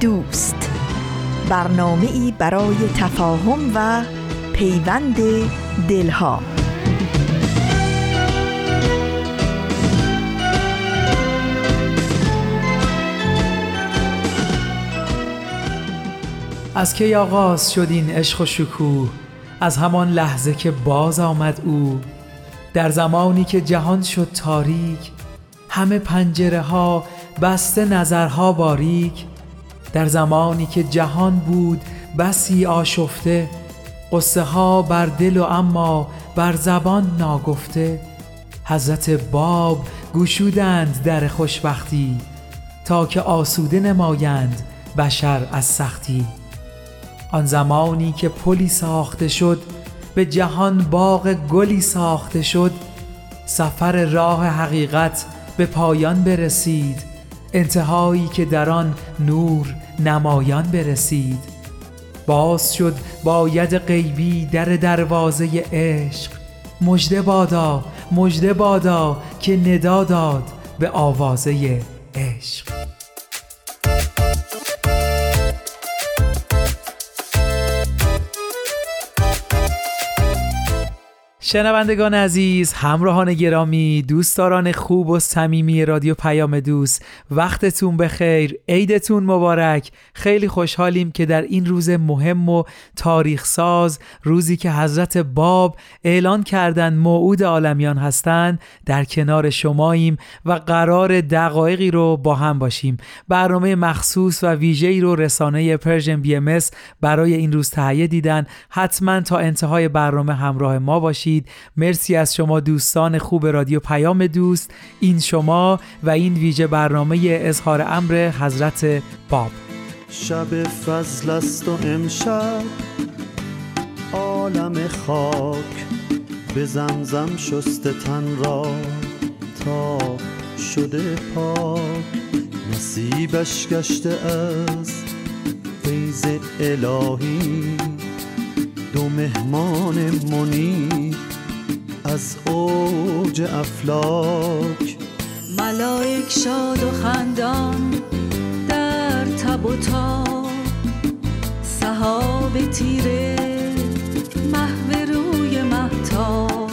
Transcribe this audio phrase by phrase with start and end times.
[0.00, 0.70] دوست.
[1.48, 4.02] برنامه ای برای تفاهم و
[4.52, 5.16] پیوند
[5.88, 6.40] دلها.
[16.74, 19.08] از کی آغاز شد این عشق و شکوه؟
[19.60, 22.00] از همان لحظه که باز آمد او.
[22.74, 25.12] در زمانی که جهان شد تاریک
[25.68, 27.04] همه پنجره ها
[27.42, 29.27] بسته نظرها باریک.
[29.92, 31.80] در زمانی که جهان بود
[32.18, 33.48] بسی آشفته
[34.12, 38.00] قصه ها بر دل و اما بر زبان ناگفته.
[38.64, 42.18] حضرت باب گشودند در خوشبختی
[42.84, 44.62] تا که آسوده نمایند
[44.98, 46.26] بشر از سختی.
[47.32, 49.62] آن زمانی که پلی ساخته شد
[50.14, 52.72] به جهان باغ گلی ساخته شد
[53.46, 55.24] سفر راه حقیقت
[55.56, 57.02] به پایان برسید.
[57.52, 61.38] انتهایی که در آن نور نمایان برسید.
[62.26, 66.32] باز شد با ید غیبی در دروازه عشق.
[66.80, 70.44] مژده بادا مژده بادا که ندا داد
[70.78, 71.80] به آوازه
[72.14, 72.77] عشق.
[81.50, 89.90] شنوندگان عزیز همراهان گرامی دوستداران خوب و صمیمی رادیو پیام دوست وقتتون بخیر عیدتون مبارک.
[90.14, 92.64] خیلی خوشحالیم که در این روز مهم و
[92.96, 100.52] تاریخ ساز روزی که حضرت باب اعلان کردن موعود عالمیان هستند در کنار شماییم و
[100.52, 102.96] قرار دقایقی رو با هم باشیم.
[103.28, 106.58] برنامه مخصوص و ویژه‌ای رو رسانه Persian BMS
[107.00, 108.46] برای این روز تهیه دیدن.
[108.70, 111.37] حتما تا انتهای برنامه همراه ما باشید.
[111.76, 117.82] مرسی از شما دوستان خوب رادیو پیام دوست این شما و این ویژه برنامه اظهار
[117.82, 119.50] امر حضرت باب.
[120.10, 122.62] شب فضل است و امشب
[124.12, 125.86] عالم خاک
[126.54, 128.66] به زمزم شست تن را
[129.64, 129.98] تا
[130.74, 131.80] شده پاک.
[132.72, 135.02] نصیبش گشته از
[135.82, 136.24] فیض
[136.60, 137.76] الهی
[138.92, 139.94] دو مهمان
[140.30, 141.14] منی
[142.08, 144.98] از اوج افلاک.
[145.58, 147.94] ملائک شاد و خندان
[148.68, 150.50] در تب و تاب.
[151.62, 153.36] صحاب تیره
[154.52, 156.70] محو روی محتاب.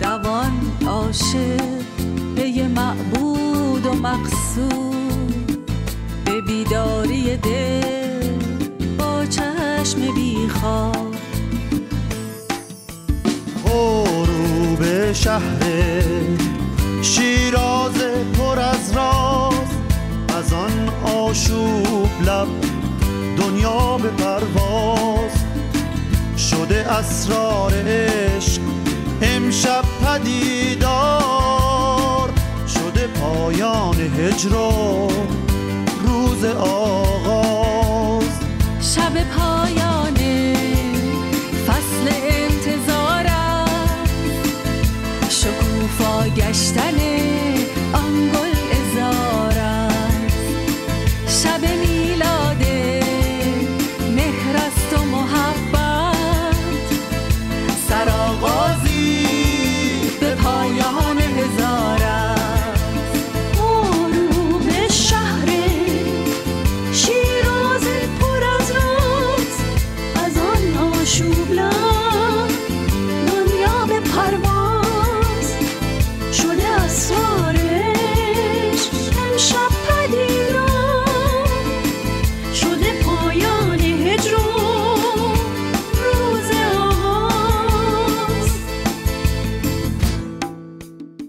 [0.00, 0.52] دوان
[0.86, 1.82] عاشق
[2.36, 5.62] به معبود و مقصود.
[6.24, 8.30] به بیداری دل
[8.98, 10.95] با چشم بیخواب.
[15.26, 16.02] شهر
[17.02, 17.94] شیراز
[18.38, 19.70] پر از راز.
[20.38, 22.48] از آن آشوب لب
[23.38, 25.32] دنیا به پرواز.
[26.38, 28.60] شده اسرار عشق
[29.22, 31.10] امشب پدیدار.
[32.68, 34.50] شده پایان هجر
[36.04, 38.24] روز آغاز.
[38.80, 39.85] شب پایان
[46.36, 47.15] گشتن آن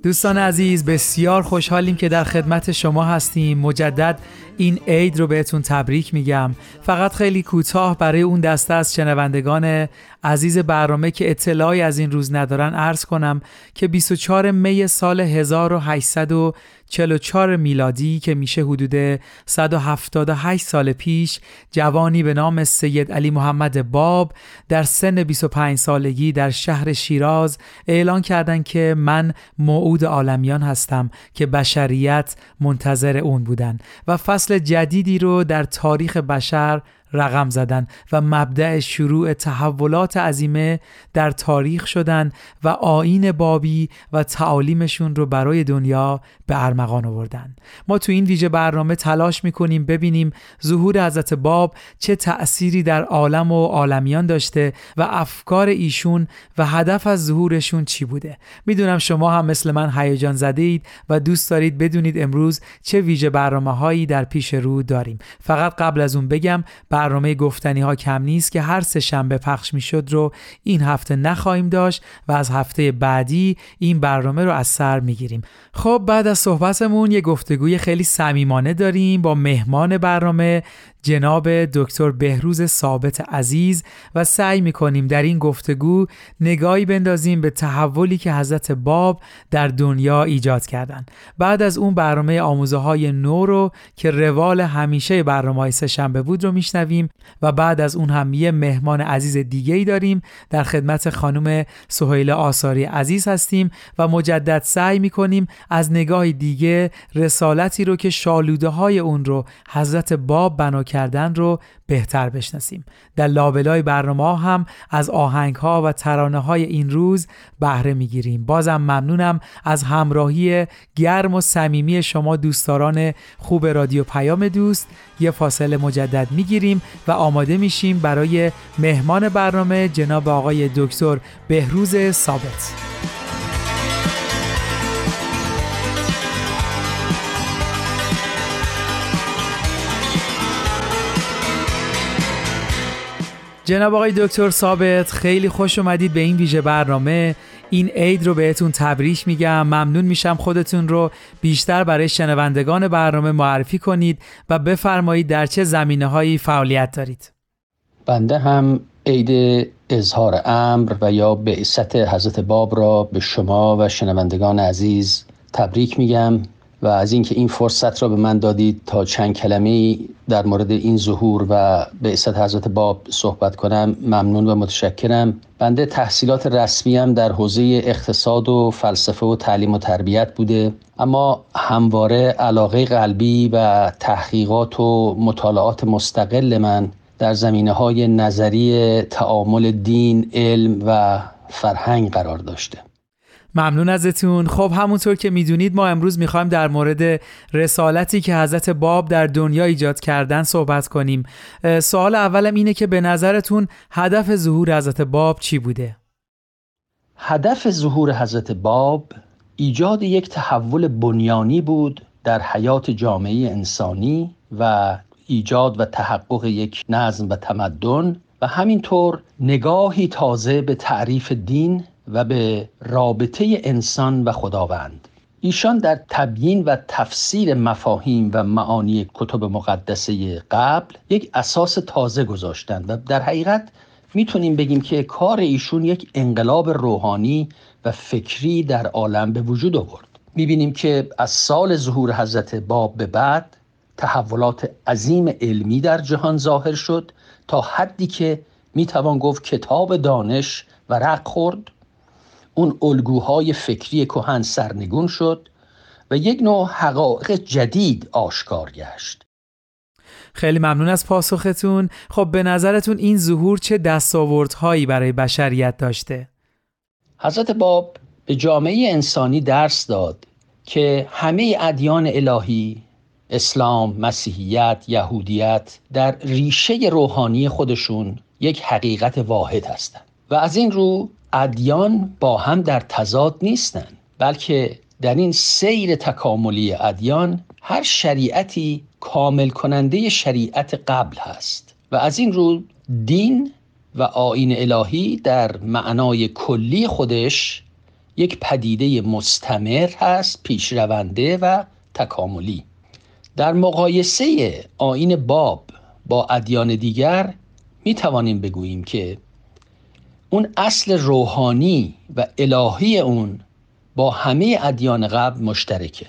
[0.08, 3.58] دوستان عزیز بسیار خوشحالیم که در خدمت شما هستیم.
[3.58, 4.20] مجدد
[4.58, 6.56] این عید رو بهتون تبریک میگم.
[6.82, 9.88] فقط خیلی کوتاه برای اون دسته از شنوندگان
[10.24, 13.42] عزیز برنامه که اطلاعی از این روز ندارن عرض کنم
[13.74, 16.54] که 24 می سال 1800
[16.90, 21.40] 44 میلادی که میشه حدود 178 سال پیش
[21.72, 24.34] جوانی به نام سید علی محمد باب
[24.70, 27.58] در سن 25 سالگی در شهر شیراز
[27.88, 35.20] اعلان کردند که من موعود عالمیان هستم که بشریت منتظر اون بودن و فصل جدیدی
[35.20, 36.82] رو در تاریخ بشر
[37.14, 40.80] رقم زدن و مبدع شروع تحولات عظیمه
[41.14, 42.32] در تاریخ شدن
[42.64, 47.56] و آین بابی و تعالیمشون رو برای دنیا به ارمغان آوردن.
[47.88, 50.32] ما تو این ویژه برنامه تلاش می‌کنیم ببینیم
[50.66, 56.28] ظهور حضرت باب چه تأثیری در عالم و عالمیان داشته و افکار ایشون
[56.58, 58.38] و هدف از ظهورشون چی بوده.
[58.66, 63.30] می‌دونم شما هم مثل من هیجان زده اید و دوست دارید بدونید امروز چه ویژه
[63.30, 65.20] برنامه هایی در پیش رو داریم.
[65.40, 66.64] فقط قبل از اون بگم
[66.98, 70.34] برنامه گفتنی ها کم نیست که هر سه شنبه پخش می‌شد رو
[70.64, 75.42] این هفته نخواهیم داشت و از هفته بعدی این برنامه رو از سر می‌گیریم.
[75.74, 80.64] خب بعد از صحبتمون یه گفتگوی خیلی صمیمانه داریم با مهمان برنامه
[81.02, 83.84] جناب دکتر بهروز ثابت عزیز
[84.16, 86.06] و سعی می‌کنیم در این گفتگو
[86.40, 89.22] نگاهی بندازیم به تحولی که حضرت باب
[89.52, 91.12] در دنیا ایجاد کردند.
[91.38, 96.44] بعد از اون برنامه آموزه های نو رو که روال همیشه برنامه های سهشنبه بود
[96.44, 97.10] رو میشنویم
[97.42, 102.32] و بعد از اون هم یه مهمان عزیز دیگه ای داریم در خدمت خانم سهیل
[102.32, 109.00] آثاری عزیز هستیم و مجدد سعی می‌کنیم از نگاه دیگه رسالتی رو که شالوده های
[109.00, 112.86] اون رو حضرت باب بنا کردن رو بهتر بشناسیم.
[113.16, 117.28] در لابلای برنامه هم از آهنگ ها و ترانه های این روز
[117.60, 118.46] بهره می‌گیریم.
[118.46, 124.88] بازم ممنونم از همراهی گرم و صمیمی شما دوستداران خوب رادیو پیام دوست.
[125.20, 132.74] یه فاصله مجدد می‌گیریم و آماده میشیم برای مهمان برنامه جناب آقای دکتر بهروز ثابت.
[143.68, 147.36] جناب آقای دکتر ثابت خیلی خوش اومدید به این ویژه برنامه.
[147.70, 149.62] این عید رو بهتون تبریک میگم.
[149.62, 151.12] ممنون میشم خودتون رو.
[151.42, 154.20] بیشتر برای شنوندگان برنامه معرفی کنید
[154.50, 157.32] و بفرمایید در چه زمینه هایی فعالیت دارید.
[158.06, 164.60] بنده هم عید اظهار امر و یا بعثت حضرت باب را به شما و شنوندگان
[164.60, 166.40] عزیز تبریک میگم.
[166.82, 169.98] و از اینکه این فرصت را به من دادید تا چند کلمه
[170.30, 175.40] در مورد این ظهور و به حضرت باب صحبت کنم ممنون و متشکرم.
[175.60, 180.74] بنده تحصیلات رسمیم در حوزه اقتصاد و فلسفه و تعلیم و تربیت بوده.
[181.00, 189.72] اما همواره علاقه قلبی و تحقیقات و مطالعات مستقل من در زمینه های نظری تعامل
[189.72, 191.20] دین، علم و
[191.50, 192.87] فرهنگ قرار داشته.
[193.60, 197.22] ممنون ازتون خب همونطور که می‌دونید ما امروز می‌خوایم در مورد
[197.54, 201.24] رسالتی که حضرت باب در دنیا ایجاد کردن صحبت کنیم
[201.80, 205.96] سوال اولم اینه که به نظرتون هدف ظهور حضرت باب چی بوده؟
[207.18, 209.14] هدف ظهور حضرت باب
[209.56, 217.30] ایجاد یک تحول بنیانی بود در حیات جامعه انسانی و ایجاد و تحقق یک نظم
[217.30, 225.08] و تمدن و همینطور نگاهی تازه به تعریف دین و به رابطه انسان و خداوند.
[225.42, 232.90] ایشان در تبیین و تفسیر مفاهیم و معانی کتب مقدسه قبل یک اساس تازه گذاشتند
[232.90, 233.70] و در حقیقت
[234.14, 237.50] می‌تونیم بگیم که کار ایشون یک انقلاب روحانی
[237.86, 240.08] و فکری در عالم به وجود آورد.
[240.36, 243.58] می‌بینیم که از سال ظهور حضرت باب به بعد
[243.98, 247.12] تحولات عظیم علمی در جهان ظاهر شد
[247.48, 248.42] تا حدی که
[248.76, 251.58] می‌توان گفت کتاب دانش ورق خورد.
[252.58, 255.50] اون الگوهای فکری کهن سرنگون شد
[256.12, 259.24] و یک نوع حقایق جدید آشکار گشت.
[260.34, 261.90] خیلی ممنون از پاسختون.
[262.10, 266.28] خب به نظرتون این ظهور چه دستاوردهایی برای بشریت داشته؟
[267.18, 270.26] حضرت باب به جامعه انسانی درس داد
[270.66, 272.84] که همه ادیان الهی
[273.30, 280.04] اسلام، مسیحیت، یهودیت در ریشه روحانی خودشون یک حقیقت واحد هستند.
[280.30, 286.74] و از این رو ادیان با هم در تضاد نیستند بلکه در این سیر تکاملی
[286.74, 292.62] ادیان هر شریعتی کامل کننده شریعت قبل هست و از این رو
[293.06, 293.54] دین
[293.96, 297.64] و آین الهی در معنای کلی خودش
[298.18, 302.64] یک پدیده مستمر هست پیشرونده و تکاملی.
[303.38, 305.64] در مقایسه آین باب
[306.06, 307.34] با ادیان دیگر
[307.86, 309.18] می توانیم بگوییم که
[310.30, 313.40] اون اصل روحانی و الهی اون
[313.96, 316.08] با همه ادیان قبل مشترکه.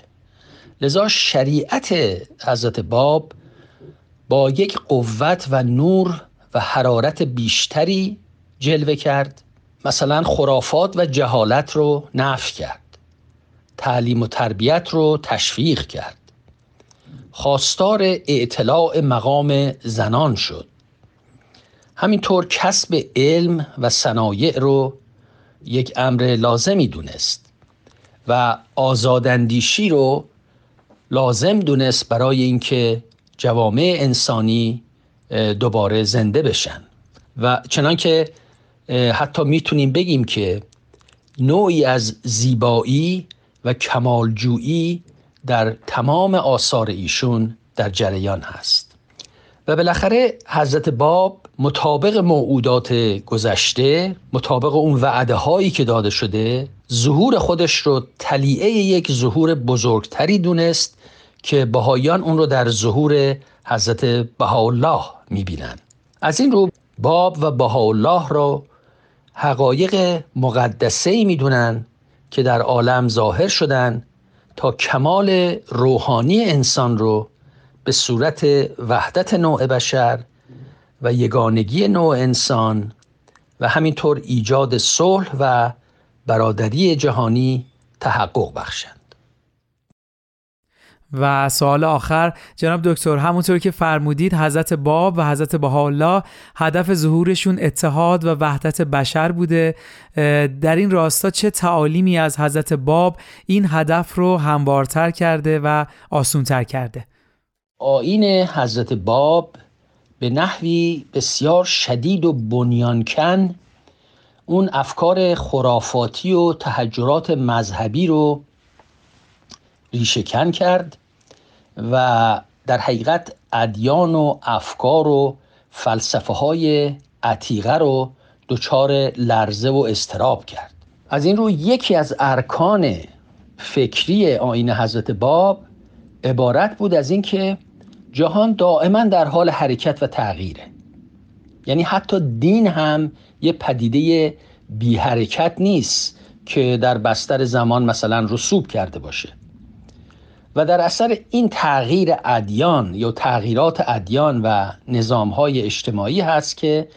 [0.81, 1.93] لذا شریعت
[2.47, 3.31] حضرت باب
[4.29, 6.21] با یک قوت و نور
[6.53, 8.17] و حرارت بیشتری
[8.59, 9.41] جلوه کرد.
[9.85, 12.97] مثلا خرافات و جهالت رو نفی کرد.
[13.77, 16.17] تعلیم و تربیت رو تشویق کرد.
[17.31, 20.68] خواستار اعتلاع مقام زنان شد.
[22.01, 24.97] همینطور کسب علم و صنایع رو
[25.65, 27.45] یک امر لازمی دونست
[28.27, 30.25] و آزاداندیشی رو
[31.11, 33.03] لازم دونست برای اینکه
[33.37, 34.83] جوامع انسانی
[35.59, 36.83] دوباره زنده بشن.
[37.37, 38.31] و چنانکه
[39.13, 40.61] حتی می‌تونیم بگیم که
[41.39, 43.27] نوعی از زیبایی
[43.65, 45.03] و کمالجویی
[45.47, 48.91] در تمام آثار ایشون در جریان هست.
[49.67, 52.93] و بالاخره حضرت باب مطابق موعودات
[53.25, 60.39] گذشته مطابق اون وعده هایی که داده شده ظهور خودش رو تلیعه یک ظهور بزرگتری
[60.39, 60.97] دونست
[61.43, 63.35] که بهاییان اون رو در ظهور
[63.65, 64.05] حضرت
[64.37, 65.75] بهاءالله می‌بینن.
[66.21, 68.63] از این رو باب و بهاءالله را
[69.33, 71.85] حقایق مقدسه می‌دونن
[72.31, 74.03] که در عالم ظاهر شدن
[74.55, 77.27] تا کمال روحانی انسان رو
[77.83, 78.43] به صورت
[78.89, 80.19] وحدت نوع بشر
[81.01, 82.91] و یگانگی نوع انسان
[83.59, 85.73] و همینطور ایجاد صلح و
[86.27, 87.65] برادری جهانی
[87.99, 88.99] تحقق بخشند.
[91.13, 96.23] و سوال آخر جناب دکتر همونطور که فرمودید حضرت باب و حضرت بهاءالله
[96.55, 99.75] هدف ظهورشون اتحاد و وحدت بشر بوده.
[100.61, 106.63] در این راستا چه تعالیمی از حضرت باب این هدف رو هموارتر کرده و آسونتر
[106.63, 107.05] کرده؟
[107.79, 109.55] آین حضرت باب
[110.19, 113.55] به نحوی بسیار شدید و بنیانکن
[114.45, 118.41] اون افکار خرافاتی و تحجرات مذهبی رو
[119.93, 120.97] ریشهکن کرد
[121.91, 125.35] و در حقیقت ادیان و افکار و
[125.71, 128.11] فلسفه های عتیقه رو
[128.49, 130.73] دچار لرزه و استراب کرد.
[131.09, 132.95] از این رو یکی از ارکان
[133.57, 135.59] فکری آین حضرت باب
[136.23, 137.57] عبارت بود از اینکه
[138.11, 140.63] جهان دائما در حال حرکت و تغییره.
[141.65, 143.11] یعنی حتی دین هم
[143.41, 144.37] یه پدیده
[144.69, 149.29] بی حرکت نیست که در بستر زمان مثلا رسوب کرده باشه.
[150.55, 156.87] و در اثر این تغییر ادیان یا تغییرات ادیان و نظامهای اجتماعی هست که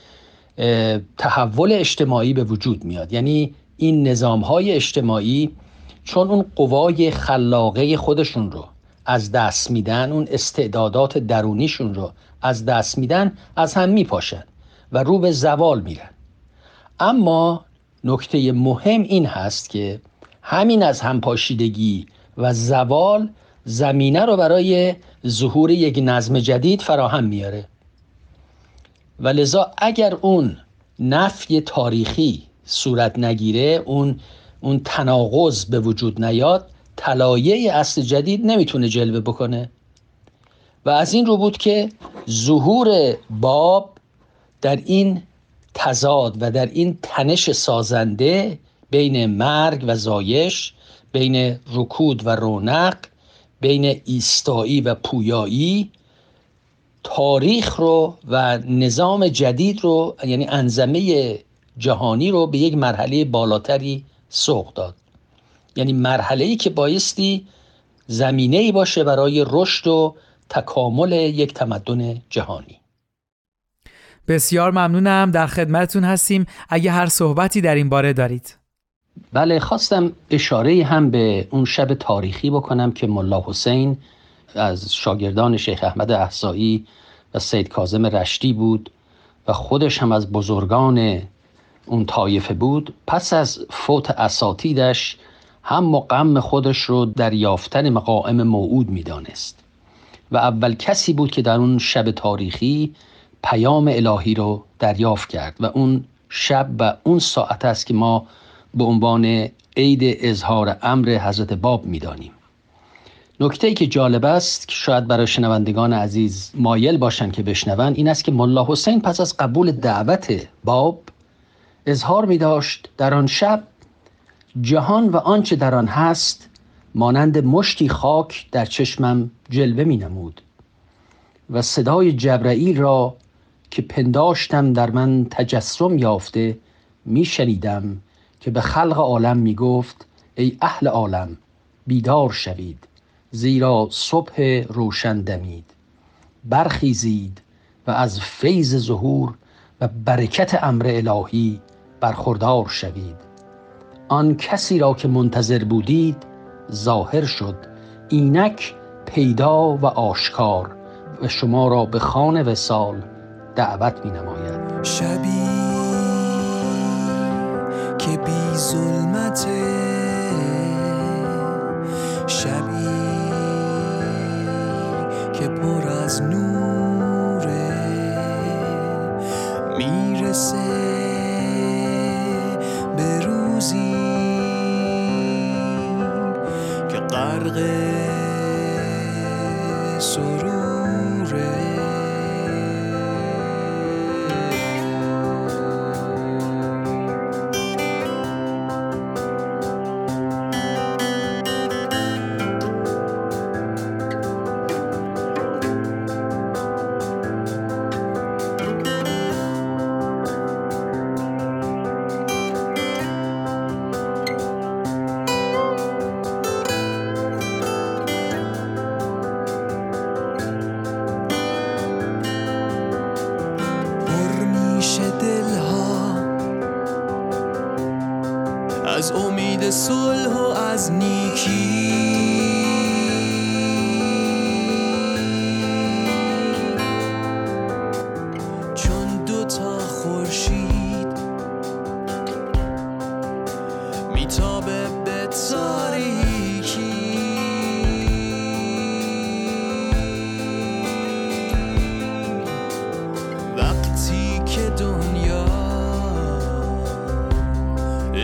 [1.19, 3.13] تحول اجتماعی به وجود میاد.
[3.13, 5.51] یعنی این نظامهای اجتماعی
[6.05, 8.65] چون اون قوای خلاقه خودشون رو
[9.07, 14.45] از دست میدن اون استعدادات درونیشون رو از دست میدن از هم میپاشن
[14.93, 16.11] و رو به زوال میرن.
[17.01, 17.65] اما
[18.05, 20.01] نکته مهم این هست که
[20.43, 22.07] همین از همپاشیدگی
[22.37, 23.29] و زوال
[23.65, 24.95] زمینه رو برای
[25.27, 27.65] ظهور یک نظم جدید فراهم میاره.
[29.21, 30.57] و لذا اگر اون
[30.99, 34.21] نفی تاریخی صورت نگیره اون
[34.61, 39.71] اون تناقض به وجود نیاد طلایه اصل جدید نمی‌تونه جلوه بکنه.
[40.85, 41.89] و از این رو بود که
[42.31, 43.91] ظهور باب
[44.61, 45.23] در این
[45.75, 48.59] تضاد و در این تنش سازنده
[48.91, 50.73] بین مرگ و زایش
[51.13, 52.97] بین رکود و رونق
[53.61, 55.91] بین ایستایی و پویایی
[57.05, 61.39] تاریخ رو و نظام جدید رو یعنی انظمه
[61.79, 64.95] جهانی رو به یک مرحله بالاتری سوق داد.
[65.77, 67.47] یعنی مرحله ای که بایستی
[68.07, 70.15] زمینه ای باشه برای رشد و
[70.49, 72.81] تکامل یک تمدن جهانی.
[74.29, 75.31] بسیار ممنونم.
[75.31, 76.47] در خدمتتون هستیم.
[76.69, 78.57] اگه هر صحبتی در این باره دارید.
[79.33, 83.99] بله خواستم اشاره هم به اون شب تاریخی بکنم که ملا حسین
[84.55, 86.87] از شاگردان شیخ احمد احسایی
[87.35, 88.91] و سید کازم رشتی بود
[89.49, 91.23] و خودش هم از بزرگان
[91.87, 92.95] اون طایفه بود.
[93.07, 95.17] پس از فوت اساتیدش
[95.63, 99.59] هم غم خودش رو در یافتن مقائم موعود می‌دانست.
[100.33, 102.95] و اول کسی بود که در اون شب تاریخی
[103.45, 108.27] پیام الهی رو دریافت کرد و اون شب و اون ساعت است که ما
[108.75, 112.33] به عنوان عید اظهار امر حضرت باب می‌دانیم.
[113.41, 118.09] نکته ای که جالب است که شاید برای شنوندگان عزیز مایل باشن که بشنون این
[118.09, 121.03] است که ملا حسین پس از قبول دعوت باب
[121.87, 123.63] اظهار می داشت در آن شب
[124.61, 126.49] جهان و آنچه در آن هست
[126.95, 130.43] مانند مشتی خاک در چشمم جلوه می نمود
[131.51, 133.17] و صدای جبرئیل را
[133.71, 136.59] که پنداشتم در من تجسم یافته
[137.05, 137.97] می شنیدم
[138.41, 141.37] که به خلق عالم می گفت ای اهل عالم
[141.87, 142.89] بیدار شوید
[143.31, 145.65] زیرا صبح روشن دمید.
[146.45, 147.41] برخیزید
[147.87, 149.35] و از فیض ظهور
[149.81, 151.61] و برکت امر الهی
[152.01, 153.32] برخوردار شوید.
[154.13, 156.17] آن کسی را که منتظر بودید
[156.73, 157.55] ظاهر شد.
[158.09, 158.75] اینک
[159.07, 160.77] پیدا و آشکار
[161.23, 163.03] و شما را به خانه وسال
[163.57, 165.43] دعوت می نماید شبی
[167.99, 169.73] که بی ظلمته
[172.27, 172.89] شبی
[175.33, 177.73] که پر از نوره
[179.79, 181.02] می‌رسه
[187.13, 187.57] غرق
[189.99, 190.62] سروره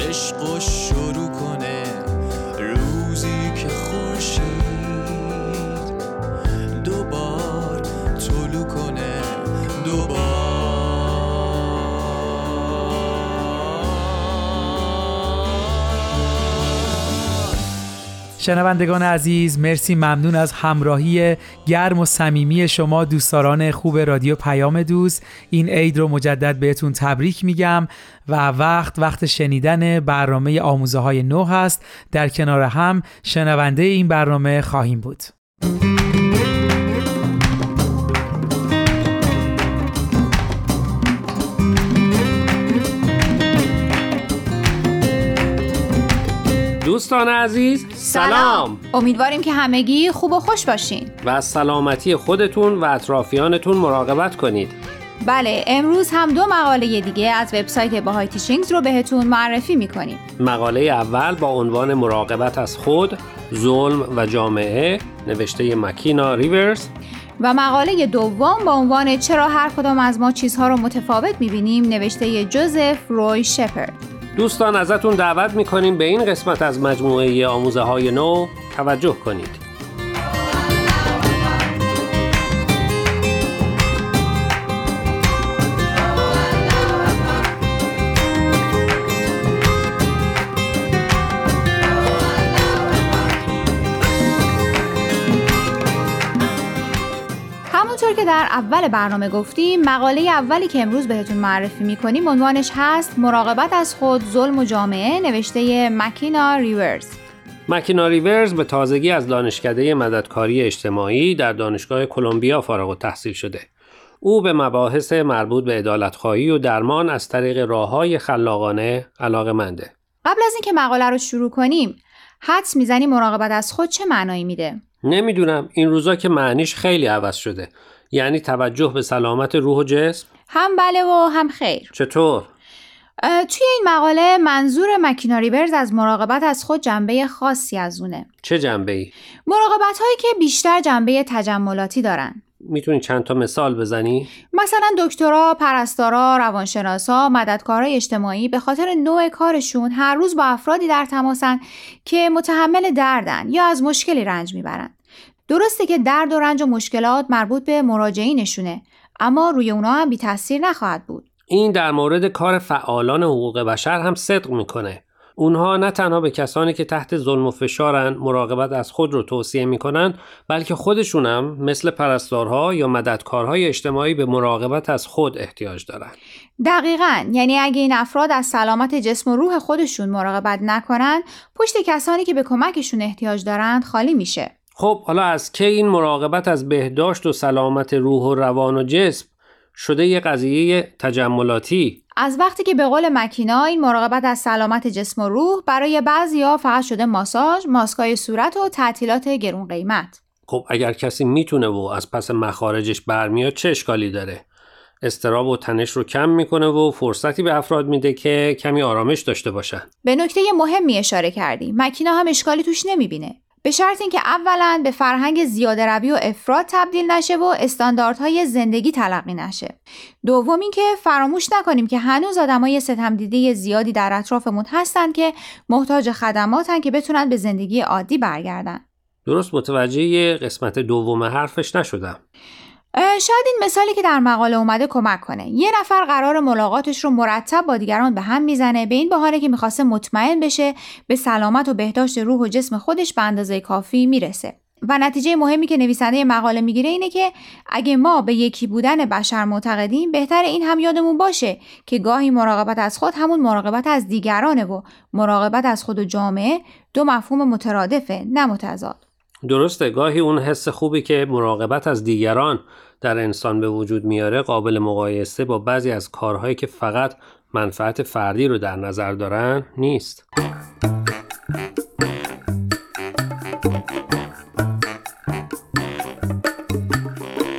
[0.08, 1.87] عشق شروع کنه.
[18.40, 25.26] شنوندگان عزیز مرسی ممنون از همراهی گرم و صمیمی شما دوستداران خوب رادیو پیام دوست.
[25.50, 27.88] این عید رو مجدد بهتون تبریک میگم
[28.28, 31.84] و وقت وقت شنیدن برنامه آموزه های نو هست.
[32.12, 35.22] در کنار هم شنونده این برنامه خواهیم بود.
[47.08, 48.80] دوستان عزیز سلام.
[48.94, 51.10] امیدواریم که همگی خوب و خوش باشین.
[51.24, 54.70] و از سلامتی خودتون و اطرافیانتون مراقبت کنید.
[55.26, 60.18] بله امروز هم دو مقاله دیگه از وبسایت باهای تیچینگز رو بهتون معرفی می‌کنیم.
[60.40, 63.18] مقاله اول با عنوان مراقبت از خود
[63.54, 66.86] ظلم و جامعه نوشته مکینا ریورز.
[67.40, 72.44] و مقاله دوم با عنوان چرا هر کدام از ما چیزها رو متفاوت می‌بینیم نوشته
[72.44, 74.17] جوزف روی شپرد.
[74.38, 78.46] دوستان ازتون دعوت می‌کنیم به این قسمت از مجموعه آموزه های نو
[78.76, 79.67] توجه کنید.
[98.38, 103.94] در اول برنامه گفتیم مقاله اولی که امروز بهتون معرفی می‌کنیم عنوانش هست مراقبت از
[103.94, 107.06] خود ظلم و جامعه نوشته مکینا ریورز
[107.68, 113.60] مکینا ریورز به تازگی از دانشکده مددکاری اجتماعی در دانشگاه کلمبیا فارغ التحصیل شده.
[114.20, 119.92] او به مباحث مربوط به عدالتخواهی و درمان از طریق راههای خلاقانه علاقمنده.
[120.24, 121.96] قبل از اینکه مقاله رو شروع کنیم
[122.40, 127.36] حدس می‌زنی مراقبت از خود چه معنایی میده نمی‌دونم این روزا که معنیش خیلی عوض
[127.36, 127.68] شده.
[128.10, 132.44] یعنی توجه به سلامت روح و جسم؟ هم بله و هم خیر چطور؟
[133.22, 138.58] توی این مقاله منظور مکینا ریورز از مراقبت از خود جنبه خاصی از اونه چه
[138.58, 139.12] جنبه ای؟
[139.46, 146.36] مراقبت هایی که بیشتر جنبه تجملاتی دارن می‌تونی چند تا مثال بزنی؟ مثلا دکترا، پرستارا،
[146.36, 151.60] روانشناسا، مددکارای اجتماعی به خاطر نوع کارشون هر روز با افرادی در تماسن
[152.04, 154.90] که متحمل دردن یا از مشکلی رنج می‌برن.
[155.48, 158.82] درسته که درد و رنج و مشکلات مربوط به مراجعینشونه
[159.20, 161.30] اما روی اونا هم بی تاثیر نخواهد بود.
[161.46, 165.02] این در مورد کار فعالان حقوق بشر هم صدق می‌کنه.
[165.36, 169.64] اونها نه تنها به کسانی که تحت ظلم و فشارن مراقبت از خود رو توصیه
[169.64, 170.14] می‌کنن
[170.48, 176.10] بلکه خودشونم مثل پرستارها یا مددکارهای اجتماعی به مراقبت از خود احتیاج دارن.
[176.66, 181.22] دقیقا یعنی اگه این افراد از سلامت جسم و روح خودشون مراقبت نکنن
[181.54, 184.57] پشت کسانی که به کمکشون احتیاج دارند خالی میشه.
[184.80, 189.26] خب حالا از کی این مراقبت از بهداشت و سلامت روح و روان و جسم
[189.74, 195.22] شده یه قضیه تجملاتی از وقتی که به قول مکینا این مراقبت از سلامت جسم
[195.22, 200.20] و روح برای بعضیا فقط شده ماساژ، ماسکای صورت و تعطیلات گرون قیمت.
[200.46, 204.44] خب اگر کسی می‌تونه و از پس مخارجش برمیاد چه اشکالی داره؟
[205.02, 209.50] استراب و تنش رو کم می‌کنه و فرصتی به افراد میده که کمی آرامش داشته
[209.50, 209.82] باشن.
[210.04, 211.72] به نکته مهمی اشاره کردی.
[211.76, 213.36] مکینا هم اشکالی توش نمی‌بینه.
[213.62, 218.92] به شرط اینکه اولا به فرهنگ زیاده روی و افراد تبدیل نشه و استانداردهای زندگی
[218.92, 219.80] تلقی نشه.
[220.26, 225.32] دوم اینکه فراموش نکنیم که هنوز آدمای ستمدیده زیادی در اطرافمون هستن که
[225.68, 228.80] محتاج خدماتن که بتونن به زندگی عادی برگردن.
[229.26, 232.20] درست متوجه قسمت دوم حرفش نشدم.
[232.96, 235.48] شاید این مثالی که در مقاله اومده کمک کنه.
[235.48, 239.48] یه نفر قرار ملاقاتش رو مرتب با دیگران به هم می‌زنه به این بهانه که
[239.48, 240.74] می‌خواسته مطمئن بشه
[241.06, 244.60] به سلامت و بهداشت روح و جسم خودش به اندازه کافی می‌رسه.
[244.88, 247.32] و نتیجه مهمی که نویسنده مقاله می‌گیره اینه که
[247.66, 252.78] اگه ما به یکی بودن بشر معتقدیم بهتر این هم یادمون باشه که گاهی مراقبت
[252.78, 256.60] از خود همون مراقبت از دیگرانه و مراقبت از خود و جامعه
[256.94, 259.07] دو مفهوم مترادفه نه متضاد.
[259.46, 262.60] درسته گاهی اون حس خوبی که مراقبت از دیگران
[263.00, 267.14] در انسان به وجود میاره قابل مقایسه با بعضی از کارهایی که فقط
[267.54, 270.24] منفعت فردی رو در نظر دارن نیست.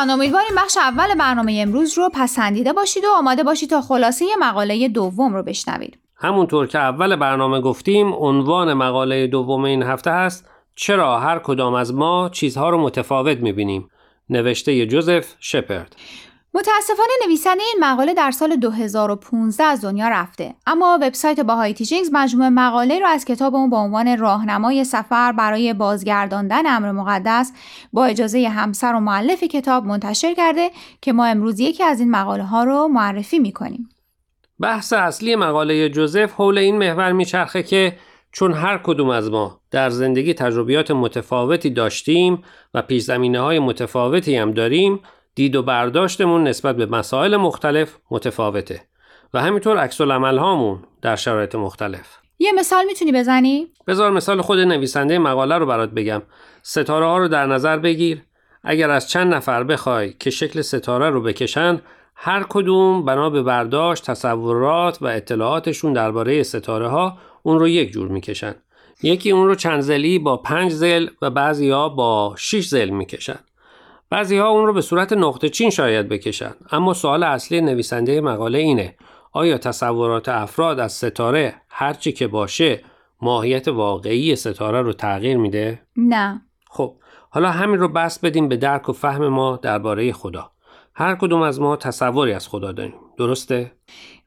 [0.00, 4.88] دوستان امیدواریم بخش اول برنامه امروز رو پسندیده باشید و آماده باشید تا خلاصه مقاله
[4.88, 5.98] دوم رو بشنوید.
[6.16, 11.94] همونطور که اول برنامه گفتیم عنوان مقاله دوم این هفته هست چرا هر کدام از
[11.94, 13.88] ما چیزها رو متفاوت می‌بینیم
[14.30, 15.96] نوشته جوزف شپرد
[16.54, 20.54] متاسفانه نویسنده این مقاله در سال 2015 از دنیا رفته.
[20.66, 25.74] اما وبسایت باهای تیچینگز مجموعه مقاله را از کتاب اون با عنوان راهنمای سفر برای
[25.74, 27.52] بازگرداندن امر مقدس
[27.92, 32.44] با اجازه همسر و معلف کتاب منتشر کرده که ما امروز یکی از این مقاله
[32.44, 33.88] ها رو معرفی می‌کنیم.
[34.60, 37.96] بحث اصلی مقاله جوزف حول این محور میچرخه که
[38.32, 42.42] چون هر کدوم از ما در زندگی تجربیات متفاوتی داشتیم
[42.74, 45.00] و پیش زمینه های متفاوتی هم داریم
[45.34, 48.82] دید و برداشتمون نسبت به مسائل مختلف متفاوته
[49.34, 52.16] و همینطور عکس هامون در شرایط مختلف.
[52.38, 56.22] یه مثال می‌تونی بزنی؟ بذار مثال خود نویسنده مقاله رو برات بگم.
[56.62, 58.22] ستاره ها رو در نظر بگیر.
[58.64, 61.80] اگر از چند نفر بخوای که شکل ستاره رو بکشن
[62.14, 68.08] هر کدوم بنا به برداشت تصورات و اطلاعاتشون درباره ستاره ها اون رو یک جور
[68.08, 68.54] می‌کشن.
[69.02, 73.38] یکی اون رو چند زلی با پنج زل و بعضی ها با شش زل می‌کشن.
[74.10, 78.58] بعضی ها اون رو به صورت نقطه چین شاید بکشن اما سوال اصلی نویسنده مقاله
[78.58, 78.96] اینه
[79.32, 82.84] آیا تصورات افراد از ستاره هرچی که باشه
[83.22, 86.96] ماهیت واقعی ستاره رو تغییر میده؟ نه خب
[87.30, 90.50] حالا همین رو بس بدیم به درک و فهم ما درباره خدا
[90.94, 93.72] هر کدوم از ما تصوری از خدا داریم درسته؟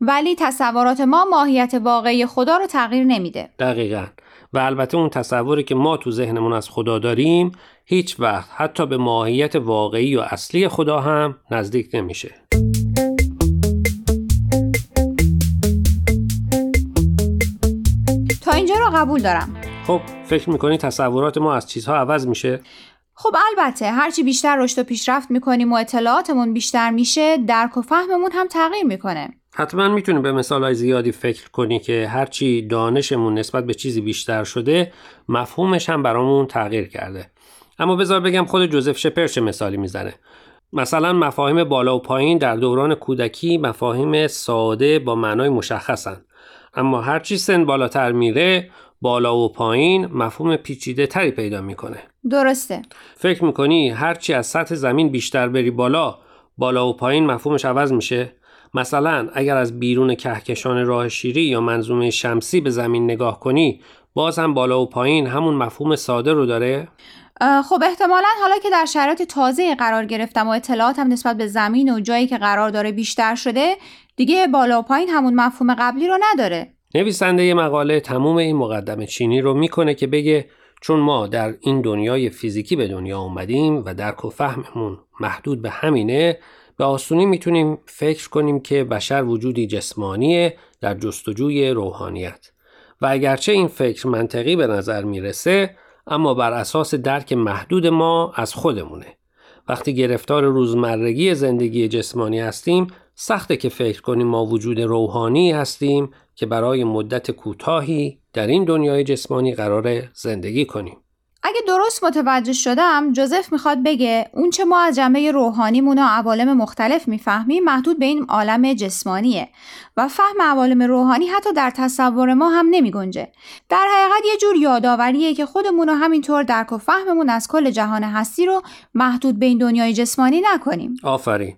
[0.02, 4.06] ولی تصورات ما ماهیت واقعی خدا رو تغییر نمیده دقیقا
[4.54, 7.52] و البته اون تصوری که ما تو ذهنمون از خدا داریم
[7.86, 12.36] هیچ وقت حتی به ماهیت واقعی و اصلی خدا هم نزدیک نمیشه.
[18.42, 19.56] تا اینجا رو قبول دارم.
[19.88, 22.62] خب فکر می‌کنی تصورات ما از چیزها عوض میشه؟
[23.14, 28.32] خب البته هرچی بیشتر رشد و پیشرفت می‌کنیم و اطلاعاتمون بیشتر میشه درک و فهممون
[28.34, 33.74] هم تغییر می‌کنه حتما می‌تونیم به مثال زیادی فکر کنی که هرچی دانشمون نسبت به
[33.74, 34.92] چیزی بیشتر شده
[35.30, 37.32] مفهومش هم برامون تغییر کرده.
[37.80, 40.14] اما بذار بگم خود جوزف شپر چه مثالی می‌زنه.
[40.74, 46.26] مثلا مفاهیم بالا و پایین در دوران کودکی مفاهیم ساده با معنای مشخصن.
[46.74, 48.70] اما هرچی سن بالاتر میره
[49.02, 51.98] بالا و پایین مفهوم پیچیده تری پیدا می‌کنه.
[52.32, 52.82] درسته.
[53.16, 56.18] فکر می‌کنی هرچی از سطح زمین بیشتر بری بالا
[56.58, 58.32] بالا و پایین مفهومش عوض میشه؟
[58.74, 63.82] مثلا اگر از بیرون کهکشان راه شیری یا منظومه شمسی به زمین نگاه کنی
[64.14, 66.88] باز هم بالا و پایین همون مفهوم ساده رو داره؟
[67.70, 72.00] خب احتمالا حالا که در شرایط تازه قرار گرفتم و اطلاعاتم نسبت به زمین و
[72.00, 73.76] جایی که قرار داره بیشتر شده
[74.16, 76.74] دیگه بالا و پایین همون مفهوم قبلی رو نداره.
[76.96, 80.50] نویسنده مقاله تموم این مقدم چینی رو می‌کنه که بگه
[80.82, 85.70] چون ما در این دنیای فیزیکی به دنیا اومدیم و درک و فهممون محدود به
[85.70, 86.40] همینه
[86.78, 92.52] به آسونی می‌تونیم فکر کنیم که بشر وجودی جسمانیه در جستجوی روحانیت.
[93.02, 95.76] و اگرچه این فکر منطقی به نظر می‌رسه
[96.08, 99.18] اما بر اساس درک محدود ما از خودمونه.
[99.70, 106.46] وقتی گرفتار روزمرگی زندگی جسمانی هستیم سخته که فکر کنیم ما وجود روحانی هستیم که
[106.46, 111.03] برای مدت کوتاهی در این دنیای جسمانی قرار زندگی کنیم.
[111.44, 116.58] اگه درست متوجه شدم جوزف می‌خواد بگه اون چه ما از جنبه روحانیمون و عوالم
[116.58, 119.50] مختلف می‌فهمیم محدود به این عالم جسمانیه
[119.98, 123.28] و فهم عوالم روحانی حتی در تصور ما هم نمی گنجه.
[123.70, 128.04] در حقیقت یه جور یادآوریه که خودمون رو همینطور درک و فهممون از کل جهان
[128.04, 128.62] هستی رو
[128.94, 130.96] محدود به این دنیای جسمانی نکنیم.
[131.04, 131.56] آفرین.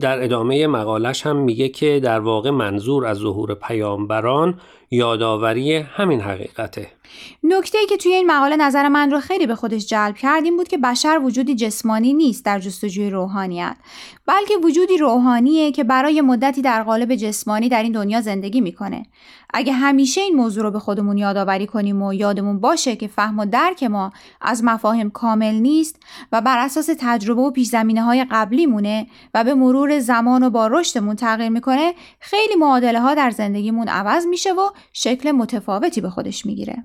[0.00, 6.99] در ادامه مقالش هم میگه که در واقع منظور از ظهور پیامبران یادآوری همین حقیقته.
[7.42, 10.56] نکته ای که توی این مقاله نظر من رو خیلی به خودش جلب کرد این
[10.56, 13.76] بود که بشر وجودی جسمانی نیست در جستجوی روحانیت
[14.26, 19.06] بلکه وجودی روحانیه که برای مدتی در قالب جسمانی در این دنیا زندگی می‌کنه.
[19.54, 23.46] اگه همیشه این موضوع رو به خودمون یادآوری کنیم و یادمون باشه که فهم و
[23.46, 25.96] درک ما از مفاهیم کامل نیست
[26.32, 30.50] و بر اساس تجربه و پیش زمینه های قبلی مونه و به مرور زمان و
[30.50, 36.10] با رشدمون تغییر می‌کنه خیلی معادله ها در زندگیمون عوض میشه و شکل متفاوتی به
[36.10, 36.84] خودش می‌گیره.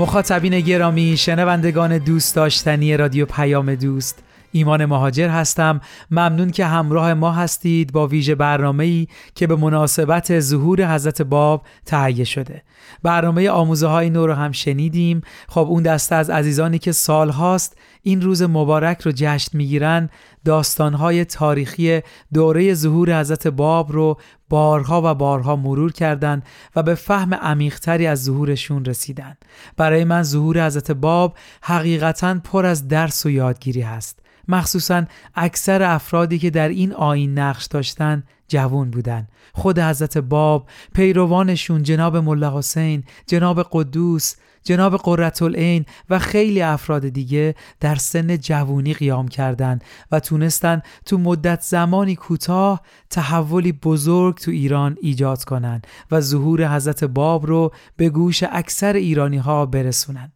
[0.00, 5.80] مخاطبین گرامی شنوندگان دوست داشتنی رادیو پیام دوست ایمان مهاجر هستم.
[6.10, 11.62] ممنون که همراه ما هستید با ویژه برنامه ای که به مناسبت ظهور حضرت باب
[11.86, 12.62] تهیه شده.
[13.02, 15.22] برنامه آموزه های نو رو هم شنیدیم.
[15.48, 20.10] خب اون دسته از عزیزانی که سال هاست این روز مبارک رو جشن می‌گیرن
[20.44, 22.00] داستانهای تاریخی
[22.34, 26.42] دوره ظهور حضرت باب رو بارها و بارها مرور کردند
[26.76, 29.36] و به فهم عمیقتری از ظهورشون رسیدن
[29.76, 34.18] برای من ظهور حضرت باب حقیقتا پر از درس و یادگیری هست.
[34.48, 41.82] مخصوصا اکثر افرادی که در این آین نقش داشتن جوون بودن خود حضرت باب پیروانشون
[41.82, 49.28] جناب ملا حسین جناب قدوس جناب قرتالعین و خیلی افراد دیگه در سن جوونی قیام
[49.28, 56.74] کردند و تونستن تو مدت زمانی کوتاه تحولی بزرگ تو ایران ایجاد کنند و ظهور
[56.76, 60.32] حضرت باب رو به گوش اکثر ایرانی ها برسونن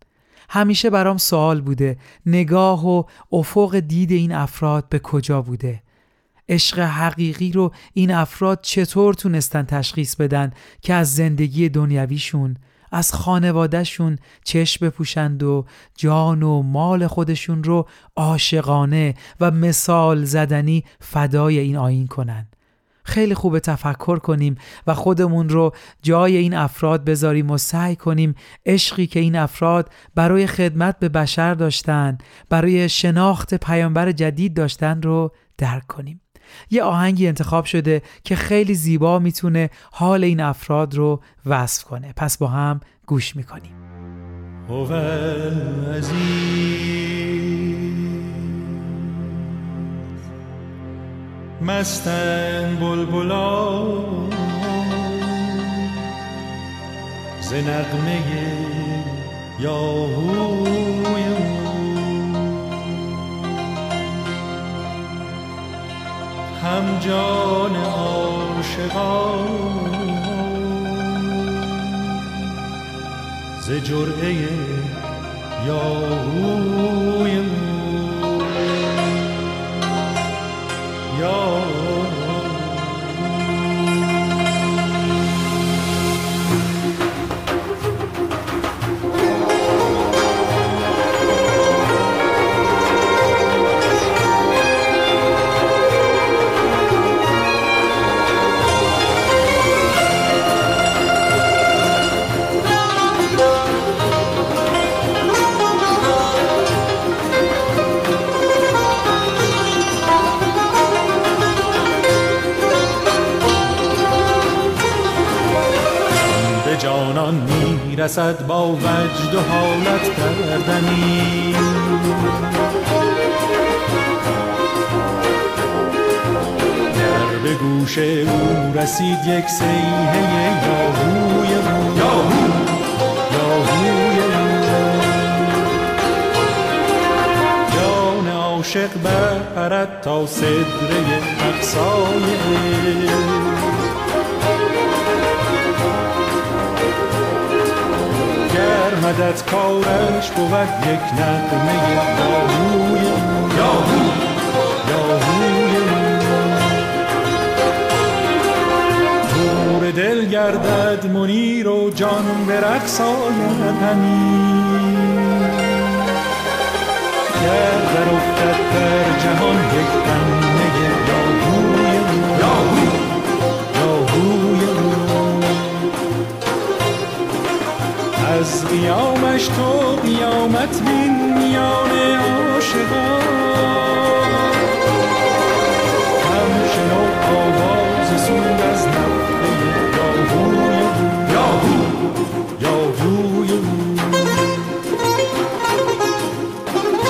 [0.49, 5.83] همیشه برام سوال بوده نگاه و افق دید این افراد به کجا بوده؟
[6.49, 12.57] عشق حقیقی رو این افراد چطور تونستن تشخیص بدن که از زندگی دنیویشون
[12.95, 15.65] از خانوادهشون چشم بپوشند و
[15.97, 22.57] جان و مال خودشون رو عاشقانه و مثال زدنی فدای این آین کنند.
[23.05, 28.35] خیلی خوب تفکر کنیم و خودمون رو جای این افراد بذاریم و سعی کنیم
[28.67, 35.33] عشقی که این افراد برای خدمت به بشر داشتن برای شناخت پیامبر جدید داشتن رو
[35.59, 36.21] درک کنیم
[36.71, 42.13] یه آهنگی انتخاب شده که خیلی زیبا می‌تونه حال این افراد رو وصف کنه.
[42.17, 43.73] پس با هم گوش می‌کنیم.
[51.63, 53.85] مستن بلبلا
[57.41, 58.23] ز نغمه
[59.61, 60.64] یاهوی
[66.65, 69.49] هم جان عاشقان.
[73.61, 74.35] ز جرعه
[75.67, 77.64] یاهوی
[117.97, 121.55] رسد با وجد و حالت کردنی.
[126.95, 131.99] در به گوش او رسید یک سیحه یاهوی او.
[131.99, 132.45] یاهو!
[133.33, 134.19] یاهوی
[137.75, 142.25] جان عاشق برپرد تا صدره اقصای
[149.05, 153.07] مدد کارش بود یک نقمه یاهوی.
[153.57, 154.05] یاهو
[154.91, 155.75] یاهوی.
[159.67, 164.35] نور دل گردد منیر و جان به رقص آید همی.
[167.43, 170.54] گر در افتد در جهان یک
[178.45, 183.23] از قیامش تو قیامت بین میان عاشقان.
[186.25, 187.03] هم شنو
[187.37, 189.51] آواز سود از نفته
[189.97, 190.85] یاهوی
[191.33, 191.79] یاهو.
[192.61, 193.49] یاهوی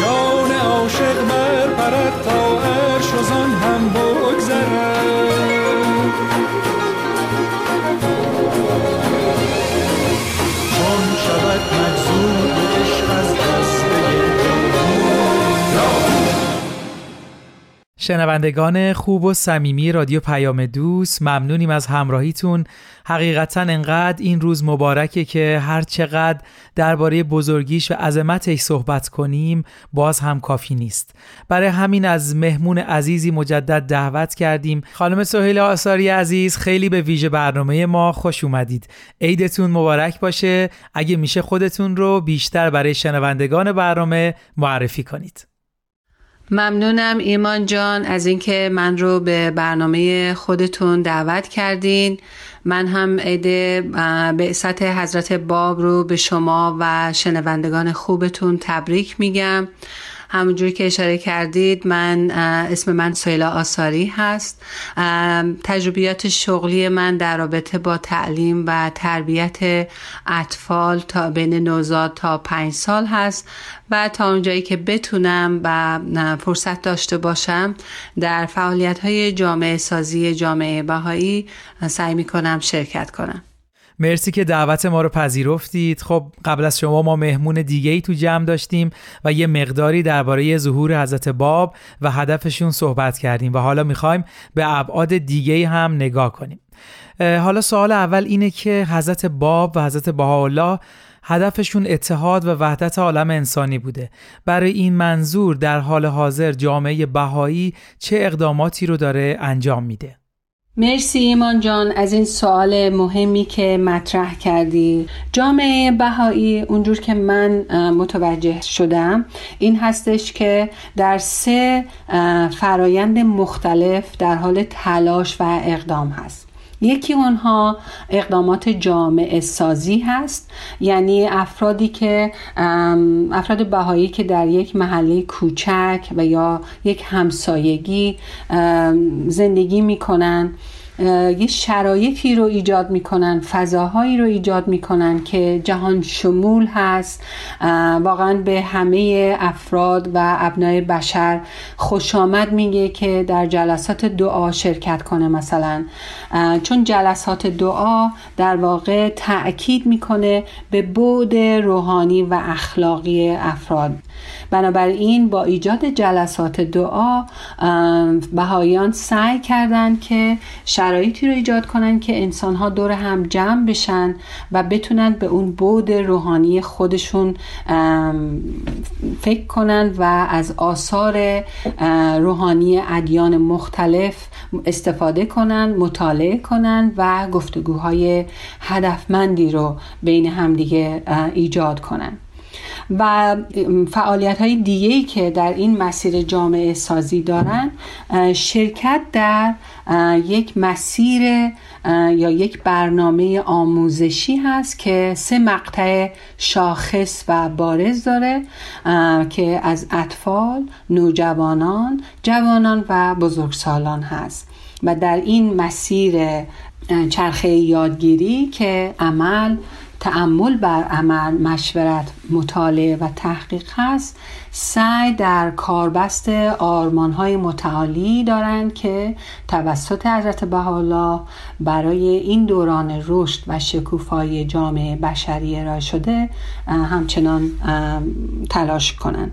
[0.01, 2.44] جان عاشق بر پرد تا
[18.05, 22.65] شنوندگان خوب و صمیمی رادیو پیام دوست ممنونیم از همراهیتون.
[23.07, 26.41] حقیقتا انقدر این روز مبارکه که هر چقدر
[26.75, 31.15] درباره بزرگیش و عظمتش صحبت کنیم باز هم کافی نیست.
[31.49, 34.83] برای همین از مهمون عزیزی مجدد دعوت کردیم.
[34.93, 38.89] خانم سهیل آثاری عزیز خیلی به ویژه برنامه ما خوش اومدید.
[39.21, 40.71] عیدتون مبارک باشه.
[40.95, 45.54] اگه میشه خودتون رو بیشتر برای شنوندگان برنامه معرفی کنید.
[46.51, 52.19] ممنونم ایمان جان از اینکه من رو به برنامه خودتون دعوت کردین.
[52.65, 53.43] من هم عید
[54.37, 59.69] به سطح حضرت باب رو به شما و شنوندگان خوبتون تبریک میگم.
[60.29, 64.63] همونجور که اشاره کردید من اسم من سیلا آثاری هست.
[65.65, 69.89] تجربیات شغلی من در رابطه با تعلیم و تربیت
[70.27, 73.49] اطفال تا بین نوزاد تا پنج سال هست
[73.91, 77.75] و تا اونجایی که بتونم و فرصت داشته باشم
[78.21, 81.49] در فعالیت های جامعه سازی جامعه بهایی
[81.89, 83.43] سعی می کنم شرکت کنم.
[83.99, 86.03] مرسی که دعوت ما رو پذیرفتید.
[86.03, 88.91] خب قبل از شما ما مهمون دیگه ای تو جمع داشتیم
[89.25, 94.79] و یه مقداری درباره ظهور حضرت باب و هدفشون صحبت کردیم و حالا می‌خوایم به
[94.79, 96.61] ابعاد دیگه هم نگاه کنیم.
[97.21, 100.79] حالا سوال اول اینه که حضرت باب و حضرت بهاءالله
[101.23, 104.11] هدفشون اتحاد و وحدت عالم انسانی بوده.
[104.45, 110.17] برای این منظور در حال حاضر جامعه بهایی چه اقداماتی رو داره انجام میده؟
[110.77, 115.09] مرسی ایمان جان از این سوال مهمی که مطرح کردی.
[115.33, 117.51] جامعه بهایی اونجور که من
[117.91, 119.25] متوجه شدم
[119.59, 121.85] این هستش که در سه
[122.61, 126.49] فرایند مختلف در حال تلاش و اقدام هست.
[126.81, 127.77] یکی اونها
[128.11, 130.51] اقدامات جامعه سازی هست.
[130.81, 132.33] یعنی افرادی که
[133.33, 138.19] افراد بهایی که در یک محله کوچک و یا یک همسایگی
[139.27, 140.55] زندگی می‌کنن.
[140.99, 147.23] یه شرایطی رو ایجاد می‌کنن فضاهایی رو ایجاد می‌کنن که جهان شمول هست.
[148.01, 151.41] واقعا به همه افراد و ابنای بشر
[151.77, 155.85] خوش آمد میگه که در جلسات دعا شرکت کنه مثلا.
[156.63, 163.99] چون جلسات دعا در واقع تأکید می‌کنه به بود روحانی و اخلاقی افراد.
[164.51, 167.25] بنابراین با ایجاد جلسات دعا
[168.33, 174.15] بهاییان سعی کردند که شرایطی رو ایجاد کنند که انسانها دور هم جمع بشن
[174.53, 177.35] و بتونن به اون بود روحانی خودشون
[179.21, 181.45] فکر کنند و از آثار
[182.19, 184.27] روحانی ادیان مختلف
[184.67, 188.25] استفاده کنند مطالعه کنند و گفتگوهای
[188.61, 191.03] هدفمندی رو بین همدیگه
[191.35, 192.19] ایجاد کنند.
[192.91, 193.37] و
[193.91, 197.71] فعالیت های که در این مسیر جامعه سازی دارن
[198.35, 199.55] شرکت در
[200.27, 201.23] یک مسیر
[202.11, 208.43] یا یک برنامه آموزشی هست که سه مقطع شاخص و بارز داره
[209.31, 214.49] که از اطفال، نوجوانان، جوانان و بزرگسالان هست.
[214.83, 216.45] و در این مسیر
[217.11, 219.57] چرخه یادگیری که عمل
[220.05, 224.19] تعمل بر عمل مشورت مطالعه و تحقیق هست.
[224.51, 226.29] سعی در کاربست
[226.59, 229.17] آرمان های متعالی دارند که
[229.49, 231.21] توسط حضرت بحالا
[231.61, 236.31] برای این دوران رشد و شکوفای جامعه بشری ارائه شده
[236.67, 237.51] همچنان
[238.51, 239.33] تلاش کنند.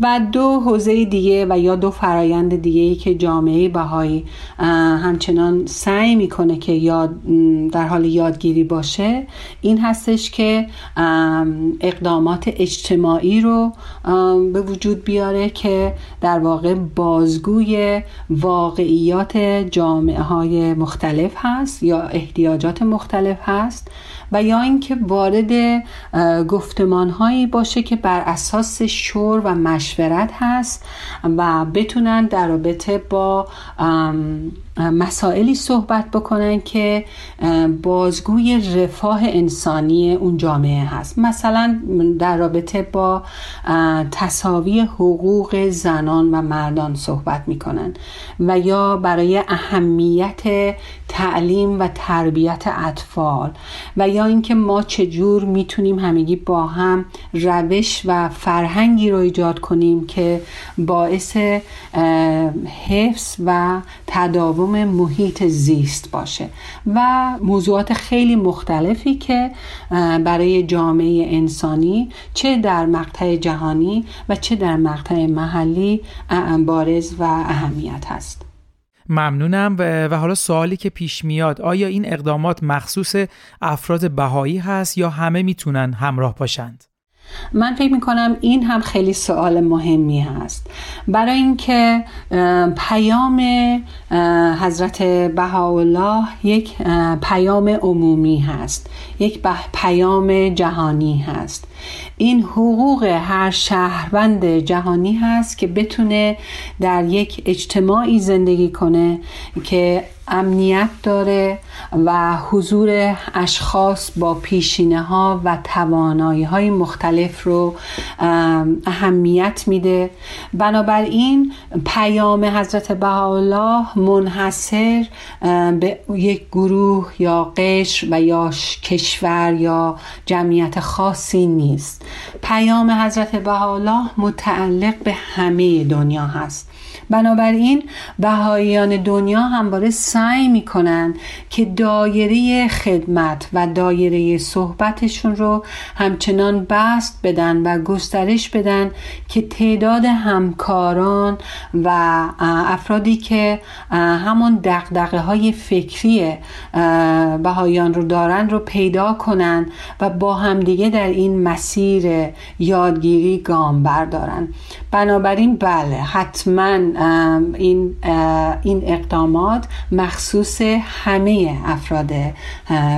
[0.00, 4.24] و دو حوزه دیگه و یا دو فرایند دیگه ای که جامعه بهایی
[4.58, 7.14] همچنان سعی می‌کنه که یاد
[7.72, 9.26] در حال یادگیری باشه
[9.60, 10.66] این هستش که
[11.80, 13.72] اقدامات اجتماعی رو
[14.52, 19.36] به وجود بیاره که در واقع بازگوی واقعیات
[19.70, 23.90] جامعه های مختلف هست یا احتیاجات مختلف هست
[24.32, 25.82] و یا اینکه وارد
[26.48, 29.54] گفتمان هایی باشه که بر اساس شور و
[29.86, 30.84] مشورت هست
[31.24, 33.48] و بتونن در رابطه با
[34.78, 37.04] مسائلی صحبت بکنن که
[37.82, 41.18] بازگوی رفاه انسانی اون جامعه هست.
[41.18, 41.80] مثلا
[42.18, 43.22] در رابطه با
[44.10, 47.94] تصاوی حقوق زنان و مردان صحبت می‌کنن
[48.40, 50.42] و یا برای اهمیت
[51.08, 53.50] تعلیم و تربیت اطفال
[53.96, 60.06] و یا اینکه ما چجور می‌تونیم همگی با هم روش و فرهنگی رو ایجاد کنیم
[60.06, 60.42] که
[60.78, 61.36] باعث
[62.86, 66.48] حفظ و تداوم محیط زیست باشه
[66.94, 69.50] و موضوعات خیلی مختلفی که
[70.24, 76.00] برای جامعه انسانی چه در مقطع جهانی و چه در مقطع محلی
[76.66, 78.46] بارز و اهمیت هست
[79.08, 83.14] ممنونم و حالا سوالی که پیش میاد آیا این اقدامات مخصوص
[83.62, 86.84] افراد بهایی هست یا همه می‌تونن همراه باشند؟
[87.52, 90.70] من فکر می‌کنم این هم خیلی سوال مهمی هست.
[91.08, 92.04] برای اینکه
[92.76, 93.40] پیام
[94.60, 95.02] حضرت
[95.34, 96.76] بهاءالله یک
[97.22, 98.90] پیام عمومی هست.
[99.18, 99.40] یک
[99.74, 101.68] پیام جهانی هست.
[102.16, 106.36] این حقوق هر شهروند جهانی هست که بتونه
[106.80, 109.20] در یک اجتماعی زندگی کنه
[109.64, 111.58] که امنیت داره
[112.06, 117.74] و حضور اشخاص با پیشینه ها و توانایی های مختلف رو
[118.86, 120.10] اهمیت میده.
[120.54, 121.52] بنابراین
[121.84, 125.06] پیام حضرت بهاءالله منحصر
[125.80, 128.50] به یک گروه یا قشر و یا
[128.82, 129.96] کشور یا
[130.26, 131.65] جمعیت خاصی نیست.
[132.42, 136.70] پیام حضرت بهاءالله متعلق به همه دنیا هست.
[137.10, 137.82] بنابراین
[138.18, 141.14] بهاییان دنیا همواره سعی می‌کنن
[141.50, 145.64] که دایره خدمت و دایره صحبتشون رو
[145.96, 148.90] همچنان بست بدن و گسترش بدن
[149.28, 151.38] که تعداد همکاران
[151.74, 151.88] و
[152.40, 153.60] افرادی که
[153.90, 156.34] همون دقدقه های فکری
[157.42, 159.66] بهاییان رو دارن رو پیدا کنن
[160.00, 162.28] و با همدیگه در این مسیر
[162.58, 164.48] یادگیری گام بردارن.
[164.90, 166.75] بنابراین بله حتما
[167.54, 167.94] این
[168.62, 172.12] این اقدامات مخصوص همه افراد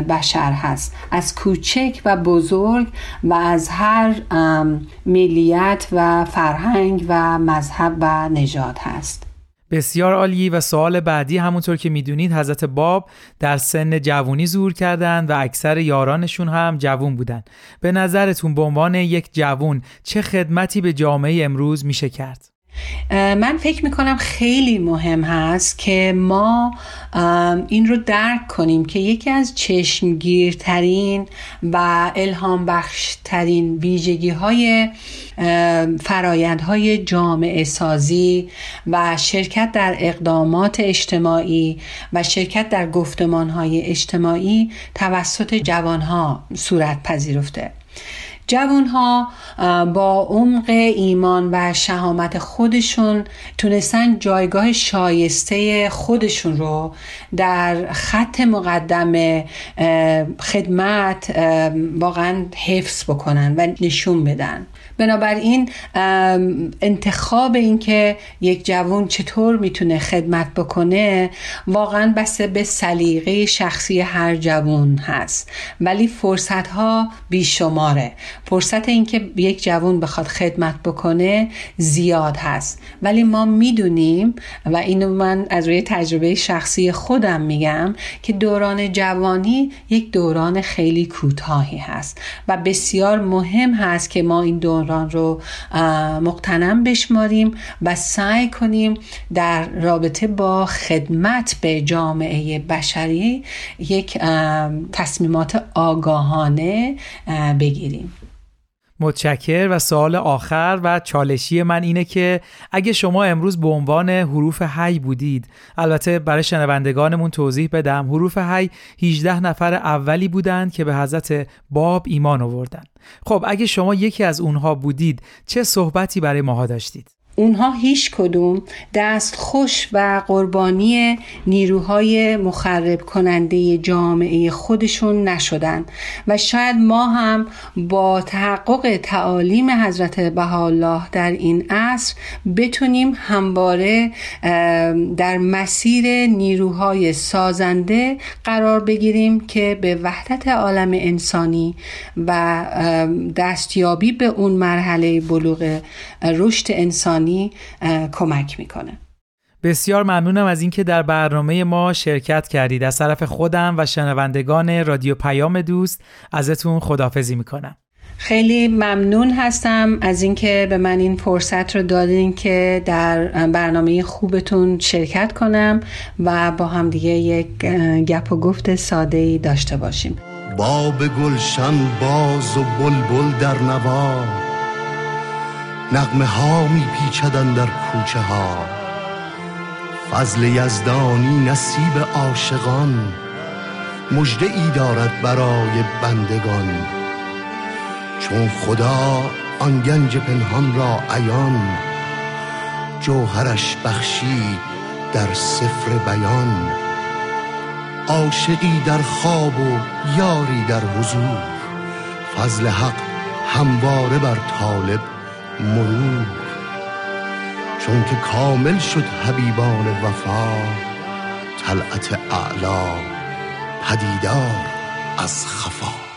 [0.08, 0.96] بشر هست.
[1.10, 2.86] از کوچک و بزرگ
[3.24, 4.14] و از هر
[5.06, 9.24] ملیت و فرهنگ و مذهب و نژاد هست.
[9.70, 15.30] بسیار عالی و سوال بعدی همونطور که می‌دونید حضرت باب در سن جوونی ظهور کردند
[15.30, 17.42] و اکثر یارانشون هم جوون بودن
[17.80, 22.57] به نظرتون به عنوان یک جوون چه خدمتی به جامعه امروز میشه کرد؟
[23.10, 26.74] من فکر می‌کنم خیلی مهم هست که ما
[27.68, 31.28] این رو درک کنیم که یکی از چشمگیرترین
[31.62, 34.90] و الهام بخشترین ویژگی های
[36.00, 38.48] فرایندهای جامعه سازی
[38.86, 41.78] و شرکت در اقدامات اجتماعی
[42.12, 47.70] و شرکت در گفتمانهای اجتماعی توسط جوانها صورت پذیرفته.
[48.48, 49.28] جوان ها
[49.84, 53.24] با عمق ایمان و شهامت خودشون
[53.58, 56.94] تونستن جایگاه شایسته خودشون رو
[57.36, 59.44] در خط مقدم
[60.40, 61.38] خدمت
[61.98, 64.66] واقعا حفظ بکنن و نشون بدن.
[64.98, 65.70] بنابراین
[66.82, 71.30] انتخاب اینکه یک جوان چطور می‌تونه خدمت بکنه
[71.66, 75.50] واقعا بسته به سلیقه شخصی هر جوان هست.
[75.80, 78.12] ولی فرصت ها بیشماره.
[78.44, 82.80] فرصت اینکه یک جوان بخواد خدمت بکنه زیاد هست.
[83.02, 84.34] ولی ما می‌دونیم
[84.66, 91.06] و اینو من از روی تجربه شخصی خودم میگم که دوران جوانی یک دوران خیلی
[91.06, 95.40] کوتاهی هست و بسیار مهم هست که ما این دوران رو
[96.20, 98.94] مقتنم بشماریم و سعی کنیم
[99.34, 103.44] در رابطه با خدمت به جامعه بشری
[103.78, 104.18] یک
[104.92, 106.96] تصمیمات آگاهانه
[107.60, 108.12] بگیریم.
[109.00, 109.68] متشکر.
[109.70, 112.40] و سوال آخر و چالشی من اینه که
[112.72, 118.70] اگه شما امروز به عنوان حروف هی بودید البته برای شنوندگانمون توضیح بدم حروف هی
[119.02, 122.82] 18 نفر اولی بودند که به حضرت باب ایمان آوردن
[123.26, 128.62] خب اگه شما یکی از اونها بودید چه صحبتی برای ماها داشتید؟ اونها هیچ کدوم
[128.94, 135.84] دست خوش و قربانی نیروهای مخرب کننده جامعه خودشون نشدن.
[136.28, 142.14] و شاید ما هم با تحقق تعالیم حضرت بهاءالله در این عصر
[142.56, 144.10] بتونیم همواره
[145.16, 151.74] در مسیر نیروهای سازنده قرار بگیریم که به وحدت عالم انسانی
[152.26, 152.64] و
[153.36, 155.80] دستیابی به اون مرحله بلوغ
[156.22, 157.52] رشد انسانی
[158.12, 158.98] کمک می‌کنه.
[159.62, 162.84] بسیار ممنونم از اینکه در برنامه ما شرکت کردید.
[162.84, 166.00] از طرف خودم و شنوندگان رادیو پیام دوست
[166.32, 167.76] ازتون خدافزی می‌کنم.
[168.16, 174.78] خیلی ممنون هستم از اینکه به من این فرصت رو دادین که در برنامه خوبتون
[174.78, 175.80] شرکت کنم
[176.24, 177.46] و با هم دیگه یک
[178.06, 180.18] گپ و گفت ساده ای داشته باشیم.
[180.56, 184.24] باب گلشن باز و بلبل در نوا.
[185.92, 188.66] نغمه ها می پیچدن در کوچه ها.
[190.12, 193.12] فضل یزدانی نصیب عاشقان
[194.12, 196.86] مجده ای دارد برای بندگان.
[198.20, 201.78] چون خدا آن گنج پنهان را عیان
[203.00, 204.58] جوهرش بخشید
[205.12, 206.70] در سفر بیان.
[208.08, 209.78] عاشقی در خواب و
[210.18, 211.38] یاری در حضور
[212.36, 213.00] فضل حق
[213.54, 215.17] همواره بر طالب
[215.60, 216.26] مرور.
[217.86, 220.48] چون که کامل شد حبیبان وفا
[221.66, 222.84] طلعت اعلا
[223.82, 224.66] پدیدار
[225.18, 226.07] از خفا.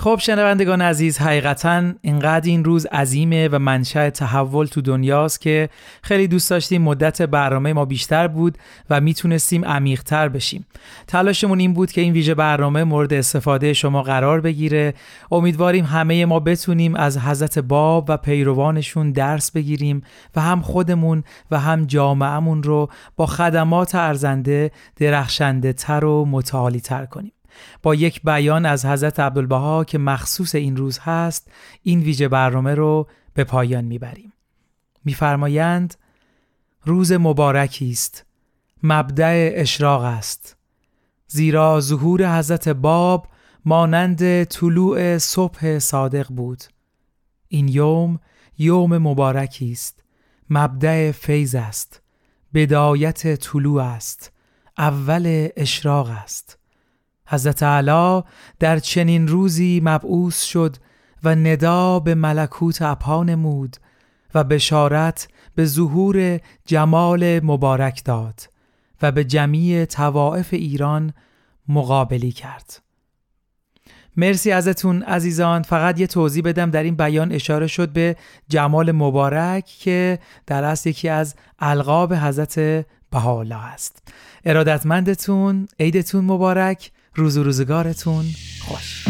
[0.00, 5.68] خب شنوندگان عزیز حقیقتا اینقدر این روز عظیمه و منشأ تحول تو دنیاست که
[6.02, 8.58] خیلی دوست داشتیم مدت برنامه ما بیشتر بود
[8.90, 10.66] و می‌تونستیم عمیقتر بشیم.
[11.06, 14.94] تلاشمون این بود که این ویژه برنامه مورد استفاده شما قرار بگیره.
[15.30, 20.02] امیدواریم همه ما بتونیم از حضرت باب و پیروانشون درس بگیریم
[20.36, 27.06] و هم خودمون و هم جامعهمون رو با خدمات ارزنده درخشنده تر و متعالی تر
[27.06, 27.32] کنیم.
[27.82, 31.50] با یک بیان از حضرت عبدالبها که مخصوص این روز هست
[31.82, 34.32] این ویژه برنامه رو به پایان می‌بریم.
[35.04, 35.94] میفرمایند
[36.84, 38.24] روز مبارکی است.
[38.82, 40.56] مبدع اشراق است.
[41.26, 43.26] زیرا ظهور حضرت باب
[43.64, 46.64] مانند طلوع صبح صادق بود.
[47.48, 48.20] این یوم
[48.58, 50.04] یوم مبارکی است.
[50.50, 52.02] مبدع فیض است.
[52.54, 54.32] بدایت طلوع است.
[54.78, 56.58] اول اشراق است.
[57.30, 58.24] حضرت علا
[58.58, 60.76] در چنین روزی مبعوث شد
[61.24, 63.76] و ندا به ملکوت اپا نمود
[64.34, 68.40] و بشارت به ظهور جمال مبارک داد
[69.02, 71.12] و به جمیع توائف ایران
[71.68, 72.82] مقابلی کرد.
[74.16, 75.62] مرسی ازتون عزیزان.
[75.62, 76.70] فقط یه توضیح بدم.
[76.70, 78.16] در این بیان اشاره شد به
[78.48, 84.02] جمال مبارک که در اصل یکی از القاب حضرت بهاءالله است.
[84.44, 86.90] ارادتمندتون عیدتون مبارک.
[87.14, 88.24] روز و روزگارتون
[88.60, 89.06] خوش.